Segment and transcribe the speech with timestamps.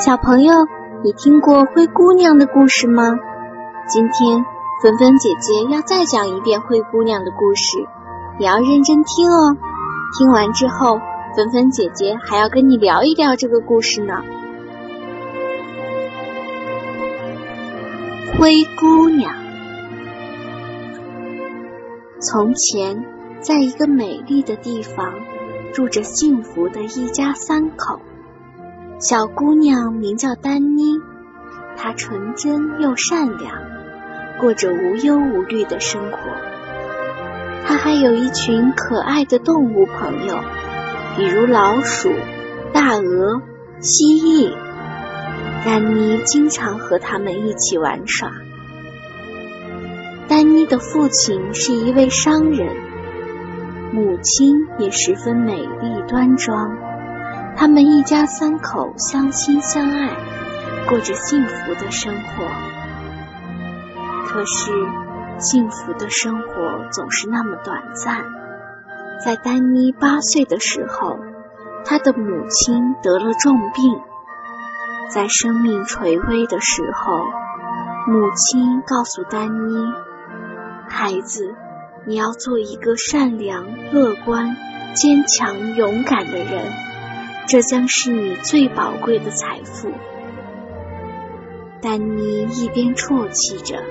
[0.00, 0.54] 小朋友，
[1.02, 3.18] 你听过灰姑娘的故事吗？
[3.88, 4.44] 今天
[4.80, 7.78] 芬芬姐姐要再讲一遍灰姑娘的故事，
[8.38, 9.56] 你要认真听哦。
[10.16, 11.00] 听完之后，
[11.34, 14.22] 芬芬姐姐还要跟你聊一聊这个故事呢。
[18.38, 19.34] 灰姑娘，
[22.20, 23.04] 从前，
[23.40, 25.12] 在一个美丽的地方，
[25.74, 27.98] 住着幸福的一家三口。
[29.00, 31.00] 小姑娘名叫丹妮，
[31.76, 33.54] 她纯真又善良，
[34.40, 36.18] 过着无忧无虑的生活。
[37.64, 40.40] 她还有一群可爱的动物朋友，
[41.16, 42.10] 比如老鼠、
[42.72, 43.40] 大鹅、
[43.78, 44.52] 蜥蜴。
[45.64, 48.32] 丹妮经常和他们一起玩耍。
[50.26, 52.74] 丹妮的父亲是一位商人，
[53.92, 56.87] 母亲也十分美丽端庄。
[57.60, 60.16] 他们一家三口相亲相爱，
[60.88, 62.44] 过着幸福的生活。
[64.28, 64.70] 可是，
[65.38, 68.24] 幸福的生活总是那么短暂。
[69.24, 71.18] 在丹妮八岁的时候，
[71.84, 74.00] 她的母亲得了重病。
[75.08, 77.24] 在生命垂危的时候，
[78.06, 79.92] 母亲告诉丹妮
[80.88, 81.56] ：“孩子，
[82.06, 84.54] 你要做一个善良、乐观、
[84.94, 86.72] 坚强、勇敢的人。”
[87.48, 89.90] 这将是你最宝贵的财富。
[91.80, 93.82] 丹妮一边啜泣着，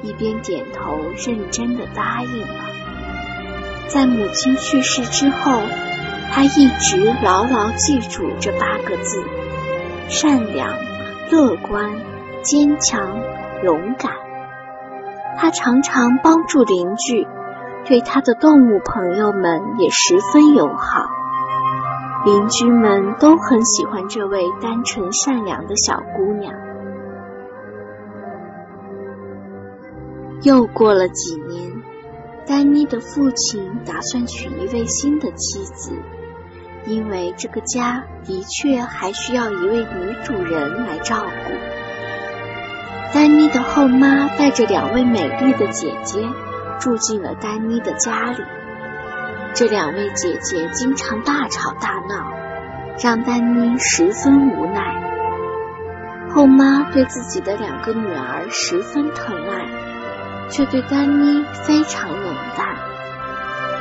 [0.00, 2.64] 一边点头，认真的答应了。
[3.88, 5.60] 在母亲去世之后，
[6.30, 9.22] 他一直牢牢记住这八个字：
[10.08, 10.70] 善良、
[11.30, 11.92] 乐观、
[12.40, 13.20] 坚强、
[13.62, 14.10] 勇敢。
[15.36, 17.26] 他常常帮助邻居，
[17.84, 21.10] 对他的动物朋友们也十分友好。
[22.24, 26.54] 邻居们都很喜欢这位单纯善良的小姑娘。
[30.42, 31.82] 又过了几年，
[32.46, 35.92] 丹妮的父亲打算娶一位新的妻子，
[36.86, 41.52] 因为这个家的确还需要一位女主人来照顾。
[43.12, 46.26] 丹妮的后妈带着两位美丽的姐姐
[46.78, 48.42] 住进了丹妮的家里。
[49.54, 52.32] 这两位姐姐经常大吵大闹，
[53.02, 55.10] 让丹妮十分无奈。
[56.30, 62.66] 后妈对自己的两个女儿十分疼爱，却对丹妮非常冷淡。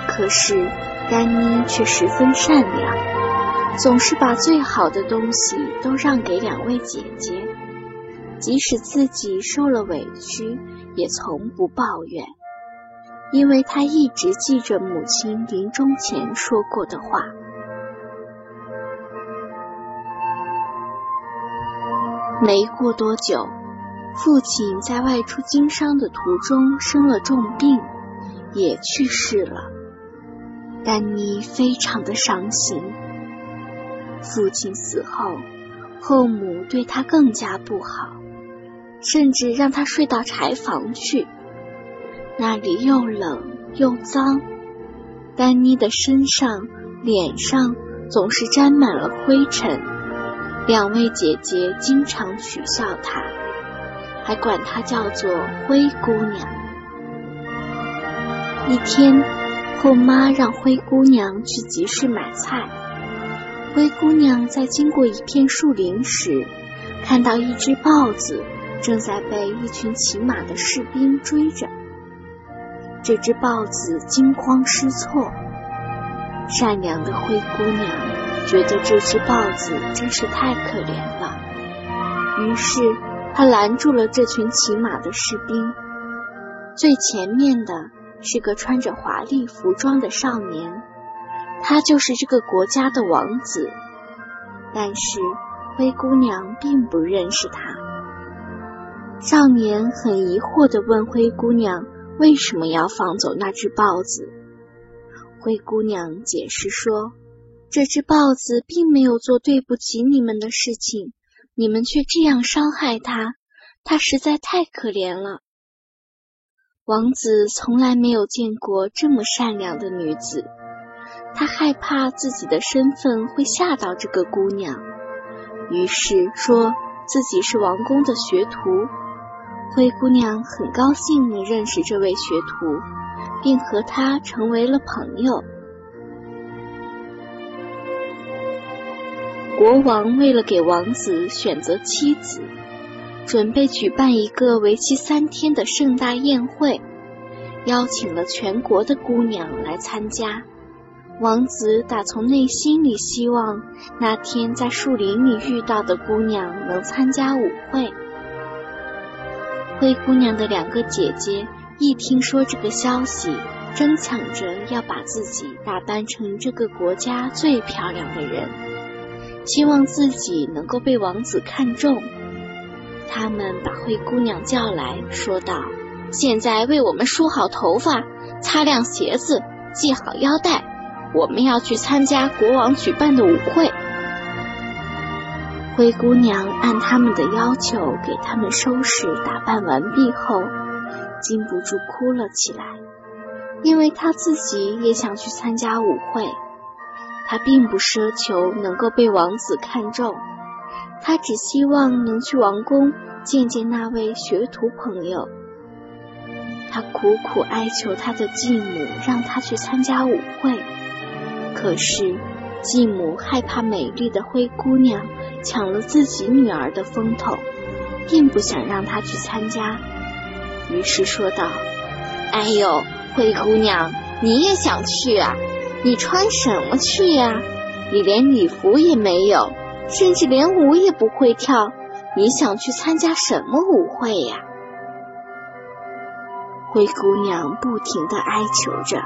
[0.09, 0.69] 可是
[1.09, 7.47] 丹妮却十分善良，总是把最好的东西都让给两位姐姐，
[8.39, 10.59] 即使自己受了委屈，
[10.95, 12.25] 也从不抱怨。
[13.31, 17.23] 因为他一直记着母亲临终前说过的话。
[22.43, 23.47] 没过多久，
[24.15, 27.79] 父亲在外出经商的途中生了重病，
[28.53, 29.71] 也去世了。
[30.83, 32.81] 丹妮非常的伤心。
[34.23, 35.35] 父亲死后，
[36.01, 38.09] 后母对他更加不好，
[39.01, 41.27] 甚至让他睡到柴房去。
[42.37, 43.43] 那里又冷
[43.75, 44.41] 又脏，
[45.35, 46.67] 丹妮的身上、
[47.03, 47.75] 脸上
[48.09, 49.79] 总是沾满了灰尘。
[50.67, 53.21] 两位姐姐经常取笑她，
[54.23, 55.29] 还管她叫做
[55.67, 56.47] 灰姑娘。
[58.69, 59.23] 一天，
[59.81, 62.69] 后妈让灰姑娘去集市买菜。
[63.73, 66.45] 灰姑娘在经过一片树林时，
[67.03, 68.43] 看到一只豹子
[68.81, 71.67] 正在被一群骑马的士兵追着。
[73.03, 75.31] 这只豹子惊慌失措，
[76.47, 77.87] 善良的灰姑娘
[78.45, 81.35] 觉得这只豹子真是太可怜了，
[82.43, 82.79] 于是
[83.33, 85.73] 她拦住了这群骑马的士兵。
[86.75, 87.73] 最前面的
[88.21, 90.83] 是个穿着华丽服装的少年，
[91.63, 93.69] 他就是这个国家的王子。
[94.73, 95.19] 但是
[95.75, 97.61] 灰姑娘并不认识他。
[99.19, 101.83] 少年很疑惑的问灰姑娘。
[102.21, 104.29] 为什么要放走那只豹子？
[105.41, 107.13] 灰姑娘解释说
[107.71, 111.13] ：“这只豹子并没有做对不起你们的事情，
[111.55, 113.33] 你们却这样伤害它，
[113.83, 115.41] 它实在太可怜了。”
[116.85, 120.45] 王子从来没有见过这么善良的女子，
[121.33, 124.79] 他害怕自己的身份会吓到这个姑娘，
[125.71, 126.71] 于是说
[127.07, 128.59] 自己是王宫的学徒。
[129.73, 132.81] 灰姑娘很高兴能认识这位学徒，
[133.41, 135.43] 并和他成为了朋友。
[139.57, 142.41] 国王为了给王子选择妻子，
[143.25, 146.81] 准备举办一个为期三天的盛大宴会，
[147.65, 150.43] 邀请了全国的姑娘来参加。
[151.21, 153.61] 王子打从内心里希望
[153.99, 157.93] 那天在树林里遇到的姑娘能参加舞会。
[159.81, 161.47] 灰姑娘的两个姐姐
[161.79, 163.35] 一听说这个消息，
[163.73, 168.47] 争抢着要把自己打扮成这个国家最漂亮的人，
[169.47, 172.03] 希望自己能够被王子看中。
[173.09, 175.63] 他们把灰姑娘叫来说道
[176.13, 178.03] ：“现在为我们梳好头发，
[178.39, 179.41] 擦亮鞋子，
[179.73, 180.63] 系好腰带。”
[181.15, 183.71] 我们要去参加国王举办的舞会。
[185.75, 190.43] 灰姑娘按他们的要求给他们收拾打扮完毕后，
[191.21, 192.65] 禁不住哭了起来，
[193.63, 196.25] 因为她自己也想去参加舞会。
[197.25, 200.15] 她并不奢求能够被王子看中，
[201.01, 202.91] 她只希望能去王宫
[203.23, 205.29] 见见那位学徒朋友。
[206.69, 210.59] 她苦苦哀求她的继母，让她去参加舞会。
[211.55, 212.17] 可是，
[212.61, 215.07] 继母害怕美丽的灰姑娘
[215.43, 217.37] 抢了自己女儿的风头，
[218.07, 219.79] 并不想让她去参加，
[220.69, 221.47] 于是说道
[222.31, 222.83] ：“哎呦，
[223.15, 223.91] 灰姑娘，
[224.21, 225.35] 你也想去啊？
[225.83, 227.41] 你穿什么去呀？
[227.91, 229.51] 你连礼服也没有，
[229.89, 231.71] 甚至连舞也不会跳，
[232.15, 234.35] 你想去参加什么舞会呀？”
[236.71, 239.01] 灰姑娘不停的哀求着。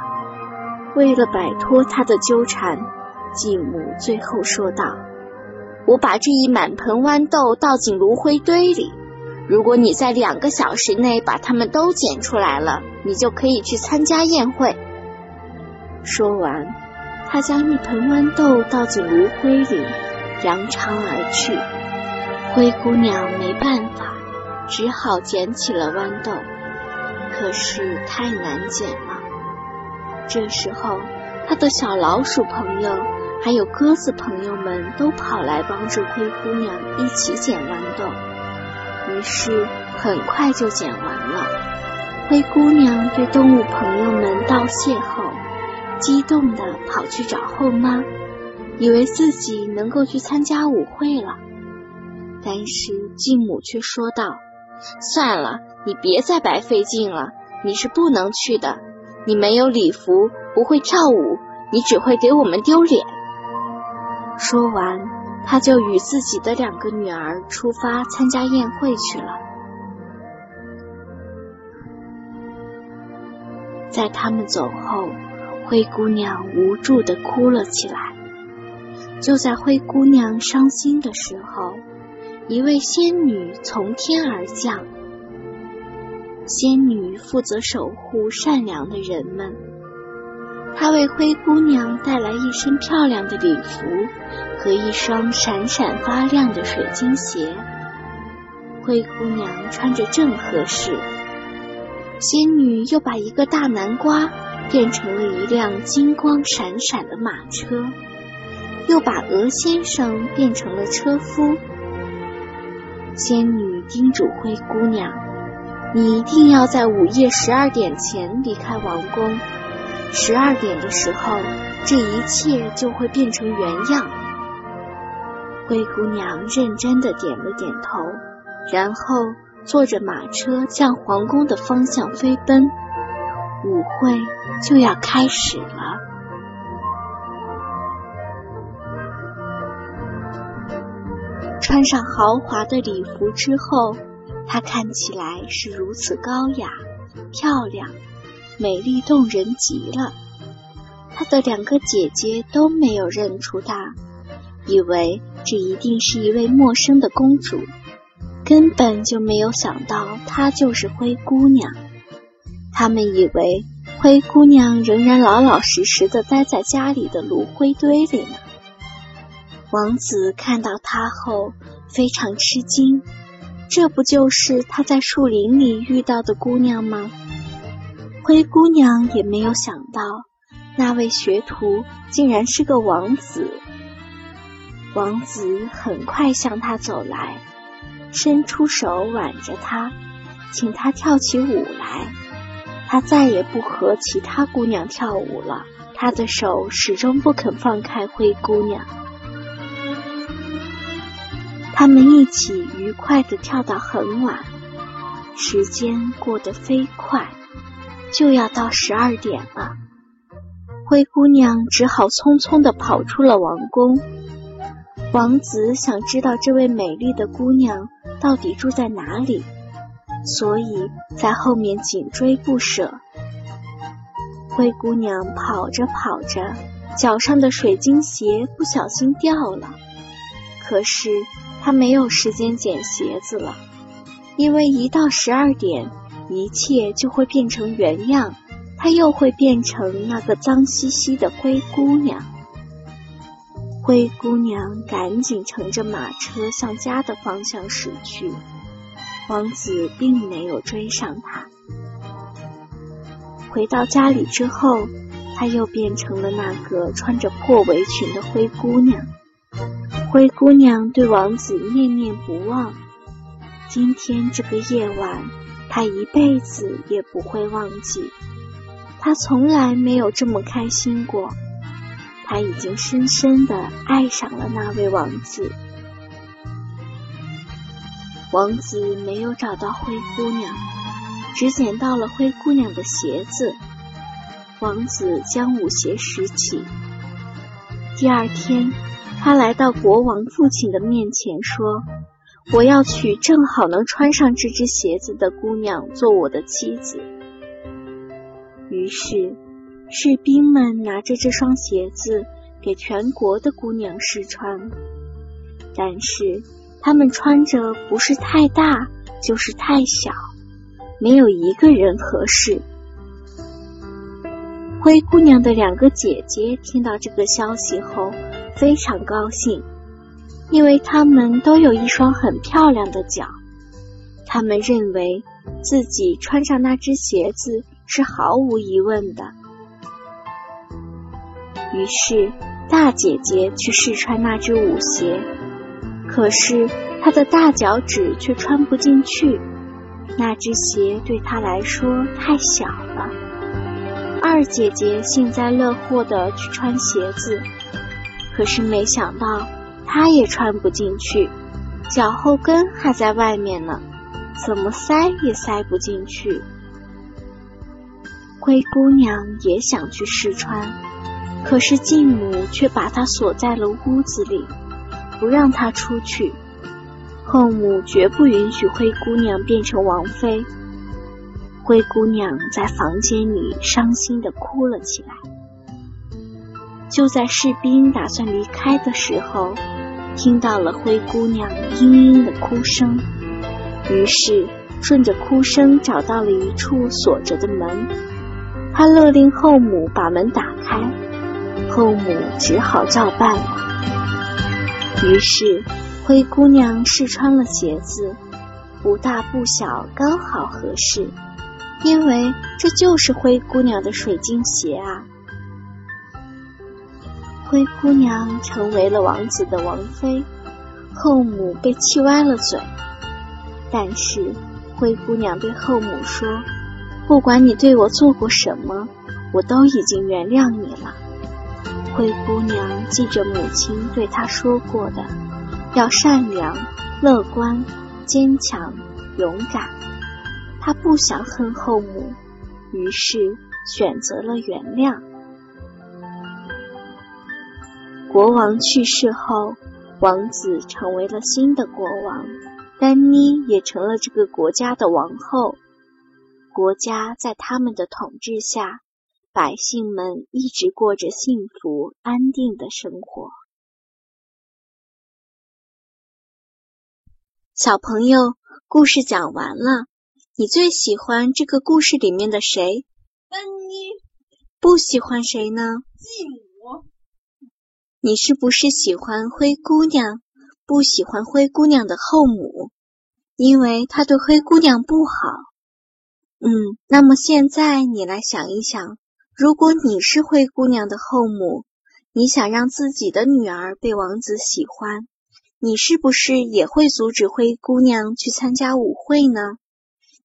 [0.96, 2.80] 为了摆脱她的纠缠，
[3.36, 4.96] 继母最后说道
[5.86, 8.92] ：“我把这一满盆豌豆倒进炉灰堆里，
[9.48, 14.76] 如果你在两个小时内把它们都捡出来了，你就可以去参加宴会。”
[16.04, 16.74] 说完，
[17.28, 19.86] 他将一盆豌豆倒进炉灰里，
[20.44, 21.54] 扬长而去。
[22.54, 24.14] 灰姑娘没办法，
[24.68, 26.32] 只好捡起了豌豆，
[27.34, 29.20] 可是太难捡了。
[30.28, 31.00] 这时候，
[31.48, 32.90] 他的小老鼠朋友
[33.45, 38.09] 还有鸽子朋友们都跑来帮助灰姑娘一起捡豌豆，
[39.13, 41.45] 于是很快就捡完了。
[42.27, 45.25] 灰姑娘对动物朋友们道谢后，
[46.00, 48.03] 激动地跑去找后妈，
[48.80, 51.36] 以为自己能够去参加舞会了。
[52.44, 54.38] 但是继母却说道
[55.13, 57.30] ：“算了，你别再白费劲了，
[57.63, 58.80] 你是不能去的。”
[59.27, 61.38] 你没有礼服，不会跳舞，
[61.71, 63.06] 你只会给我们丢脸。
[64.38, 65.00] 说完，
[65.46, 69.40] 他就与自己的两个女儿出发参加宴会去了。
[73.90, 75.10] 在他们走后，
[75.66, 78.14] 灰姑娘无助的哭了起来。
[79.22, 81.76] 就在灰姑娘伤心的时候，
[82.48, 84.84] 一位仙女从天而降。
[86.46, 89.56] 仙女负责守护善良的人们，
[90.75, 93.86] 她为灰姑娘带来一身漂亮的礼服
[94.60, 97.54] 和一双闪闪发亮的水晶鞋。
[98.83, 100.98] 灰姑娘穿着正合适。
[102.19, 104.30] 仙女又把一个大南瓜
[104.69, 107.86] 变成了一辆金光闪闪的马车，
[108.88, 111.58] 又把鹅先生变成了车夫。
[113.15, 115.12] 仙女叮嘱灰姑娘。
[115.94, 119.39] 你一定要在午夜十二点前离开王宫。
[120.12, 121.38] 十二点的时候，
[121.85, 124.09] 这一切就会变成原样。
[125.67, 128.00] 灰姑娘认真的点了点头，
[128.71, 129.33] 然后
[129.63, 132.63] 坐着马车向皇宫的方向飞奔。
[133.63, 134.19] 舞会
[134.62, 136.00] 就要开始了。
[141.62, 143.95] 穿上豪华的礼服之后。
[144.47, 146.69] 她看起来是如此高雅、
[147.31, 147.89] 漂亮、
[148.57, 150.13] 美丽动人极了。
[151.13, 153.93] 她的两个姐姐都没有认出她，
[154.67, 157.62] 以为这一定是一位陌生的公主，
[158.43, 161.74] 根本就没有想到她就是灰姑娘。
[162.74, 163.63] 他们以为
[164.00, 168.35] 灰姑娘仍然老老实实的待在家里的炉灰堆里呢。
[169.71, 171.53] 王子看到她后
[171.89, 173.01] 非常吃惊。
[173.67, 177.09] 这不就是他在树林里遇到的姑娘吗？
[178.25, 180.01] 灰姑娘也没有想到，
[180.75, 183.51] 那位学徒竟然是个王子。
[184.96, 187.38] 王子很快向她走来，
[188.12, 189.91] 伸出手挽着她，
[190.51, 192.12] 请她跳起舞来。
[192.88, 195.63] 他再也不和其他姑娘跳舞了，
[195.94, 198.88] 他的手始终不肯放开灰姑娘。
[201.75, 204.39] 他们一起愉快的跳到很晚，
[205.38, 207.27] 时间过得飞快，
[208.17, 209.74] 就要到十二点了。
[210.88, 214.00] 灰姑娘只好匆匆的跑出了王宫。
[215.12, 219.43] 王子想知道这位美丽的姑娘到底住在哪里，
[220.25, 222.93] 所以在后面紧追不舍。
[224.50, 226.53] 灰姑娘跑着跑着，
[226.98, 229.69] 脚上的水晶鞋不小心掉了。
[230.63, 231.10] 可是
[231.62, 233.55] 她没有时间捡鞋子了，
[234.38, 235.91] 因为一到十二点，
[236.29, 238.36] 一切就会变成原样，
[238.77, 242.24] 她又会变成那个脏兮兮的灰姑娘。
[243.84, 248.32] 灰姑娘赶紧乘着马车向家的方向驶去，
[249.29, 251.46] 王子并没有追上她。
[253.50, 254.88] 回到家里之后，
[255.36, 259.05] 她又变成了那个穿着破围裙的灰姑娘。
[260.12, 262.74] 灰姑娘对王子念念不忘，
[263.70, 265.29] 今天这个夜晚，
[265.75, 268.10] 他一辈子也不会忘记。
[269.01, 271.34] 他从来没有这么开心过。
[272.24, 275.51] 他已经深深的爱上了那位王子。
[278.32, 280.55] 王子没有找到灰姑娘。
[281.36, 283.53] 只捡到了灰姑娘的鞋子，
[284.62, 286.63] 王子将舞鞋拾起。
[287.98, 288.72] 第二天，
[289.20, 291.84] 他来到国王父亲的面前，说
[292.54, 297.00] ：“我要娶正好能穿上这只鞋子的姑娘做我的妻子。”
[298.70, 299.36] 于是，
[299.90, 302.25] 士兵们拿着这双鞋子
[302.62, 304.72] 给全国的姑娘试穿，
[305.75, 306.44] 但是
[306.82, 308.88] 他们穿着不是太大，
[309.22, 310.12] 就是太小。
[311.00, 312.62] 没有一个人合适。
[314.82, 318.12] 灰姑娘的两个姐姐听到这个消息后
[318.56, 319.62] 非常高兴，
[320.52, 323.25] 因为她们都有一双很漂亮的脚。
[324.25, 325.24] 她们认为
[325.64, 329.24] 自己穿上那只鞋子是毫无疑问的。
[331.74, 332.32] 于是
[332.70, 335.20] 大姐姐去试穿那只舞鞋，
[336.08, 336.70] 可是
[337.02, 339.40] 她的大脚趾却穿不进去。
[340.18, 343.10] 那只鞋对她来说太小了。
[344.22, 347.42] 二姐姐幸灾乐祸的去穿鞋子，
[348.36, 349.48] 可是没想到
[349.86, 351.30] 她也穿不进去，
[351.89, 353.82] 脚后跟还在外面呢，
[354.46, 356.42] 怎么塞也塞不进去。
[358.39, 360.72] 灰姑娘也想去试穿，
[361.44, 364.46] 可是继母却把她锁在了屋子里，
[365.20, 366.34] 不让她出去。
[367.24, 370.46] 后母绝不允许灰姑娘变成王妃。
[371.63, 375.15] 灰姑娘在房间里伤心的哭了起来。
[376.88, 379.56] 就在士兵打算离开的时候，
[380.15, 383.00] 听到了灰姑娘嘤嘤的哭声，
[383.89, 384.48] 于是
[384.81, 387.88] 顺着哭声找到了一处锁着的门。
[388.74, 390.79] 他勒令后母把门打开，
[391.69, 393.57] 后母只好照办了。
[395.03, 395.63] 于是。
[396.07, 398.15] 灰姑娘试穿了鞋子，
[398.84, 401.07] 不大不小，刚好合适，
[401.84, 405.01] 因为这就是灰姑娘的水晶鞋啊！
[407.48, 410.24] 灰姑娘成为了王子的王妃，
[410.94, 412.60] 后母被气歪了嘴。
[413.72, 414.34] 但是
[414.75, 416.28] 灰姑娘对后母说
[417.08, 418.88] ：“不管你对我做过什么，
[419.32, 420.94] 我都已经原谅你了。”
[421.96, 425.04] 灰姑娘记着母亲对她说过的。
[425.75, 426.58] 要善良、
[427.02, 427.64] 乐观、
[428.06, 428.74] 坚强、
[429.18, 429.70] 勇敢。
[430.62, 432.14] 她不想恨后母，
[432.72, 433.38] 于是
[433.68, 435.02] 选择了原谅。
[438.15, 439.55] 国王去世后，
[440.00, 442.25] 王子成为了新的国王，
[442.79, 445.57] 丹妮也成了这个国家的王后。
[446.53, 448.79] 国家在他们的统治下，
[449.34, 453.31] 百姓们一直过着幸福安定的生活。
[457.53, 458.36] 小朋友，
[458.69, 459.88] 故事讲完了。
[460.38, 462.86] 你最喜欢这个故事里面的谁？
[463.27, 463.91] 丹妮。
[464.62, 465.62] 不喜欢谁呢？
[465.98, 466.45] 继母。
[468.07, 470.21] 你是不是喜欢灰姑娘？
[470.67, 472.69] 不喜欢灰姑娘的后母，
[473.35, 475.12] 因为她对灰姑娘不好。
[476.38, 479.00] 嗯，那么现在你来想一想，
[479.35, 481.65] 如果你是灰姑娘的后母，
[482.13, 485.07] 你想让自己的女儿被王子喜欢？
[485.57, 489.41] 你是不是也会阻止灰姑娘去参加舞会呢？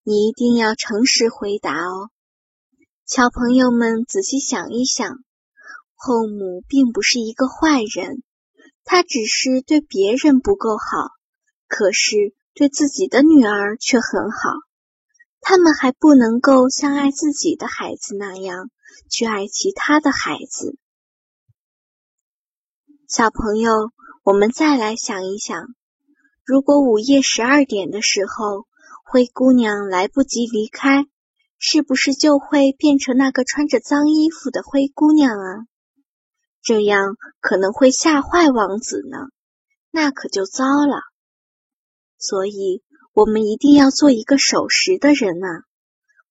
[0.04, 2.10] 你一定要诚实回答哦。
[3.06, 5.20] 小朋友们仔细想一想，
[6.02, 8.22] 后母并不是一个坏人，
[8.84, 11.10] 她只是对别人不够好，
[11.68, 14.48] 可是对自己的女儿却很好。
[15.42, 18.70] 他们还不能够像爱自己的孩子那样
[19.10, 20.78] 去爱其他的孩子。
[23.06, 23.90] 小朋友，
[24.24, 25.66] 我们再来想一想，
[26.46, 28.66] 如果午夜十二点的时候，
[29.04, 31.04] 灰姑娘来不及离开，
[31.58, 35.66] 是不是就会变成那个穿着脏衣服的灰姑娘啊？
[36.62, 39.18] 这样可能会吓坏王子呢，
[39.90, 41.00] 那可就糟了。
[42.18, 42.82] 所以。
[43.12, 45.64] 我们一定要做一个守时的人啊，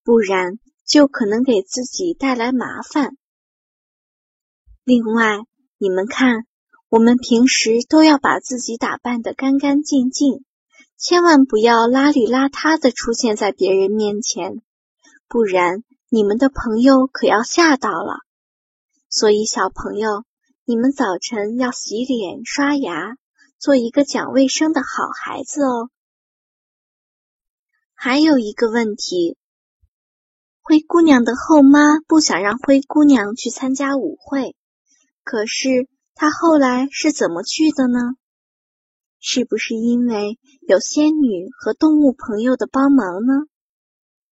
[0.02, 0.54] 不然
[0.88, 3.18] 就可能给自己带来麻烦。
[4.86, 5.40] 另外，
[5.78, 6.46] 你们看，
[6.88, 10.46] 我们平时都要把自己打扮得干干净净，
[10.98, 14.62] 千万不要邋里邋遢的出现在别人面前，
[15.28, 18.20] 不然你们的朋友可要吓到了。
[19.10, 20.24] 所以，小朋友，
[20.66, 23.16] 你们早晨要洗脸、刷牙，
[23.58, 25.90] 做一个讲卫生的好孩子哦。
[27.96, 29.36] 还有一个问题，
[30.62, 34.56] 灰姑娘的后妈不想让灰姑娘去参加舞会，
[35.24, 38.00] 可是她后来是怎么去的呢？
[39.20, 40.38] 是不是因为
[40.68, 43.34] 有仙女和动物朋友的帮忙呢？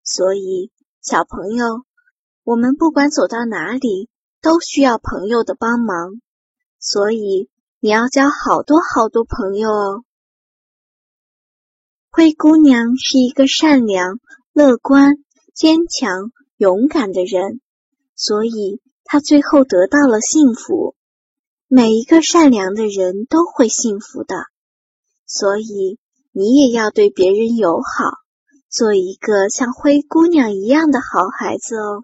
[0.03, 0.70] 所以，
[1.01, 1.86] 小朋友，
[2.44, 4.10] 我们不管走到哪里，
[4.46, 6.22] 都需要朋友的帮忙，
[6.78, 7.50] 所以
[7.80, 10.04] 你要交好多好多朋友哦。
[12.12, 14.20] 灰姑娘是一个善良、
[14.54, 15.16] 乐观、
[15.56, 17.60] 坚强、勇敢的人，
[18.16, 20.94] 所以她最后得到了幸福。
[21.68, 24.36] 每一个善良的人都会幸福的，
[25.25, 25.98] 所以
[26.32, 28.12] 你也要对别人友好，
[28.70, 32.04] 做一个像灰姑娘一样的好孩子哦。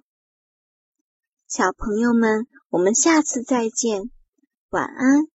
[1.52, 4.10] 小朋友们，我们下次再见，
[4.70, 5.31] 晚安。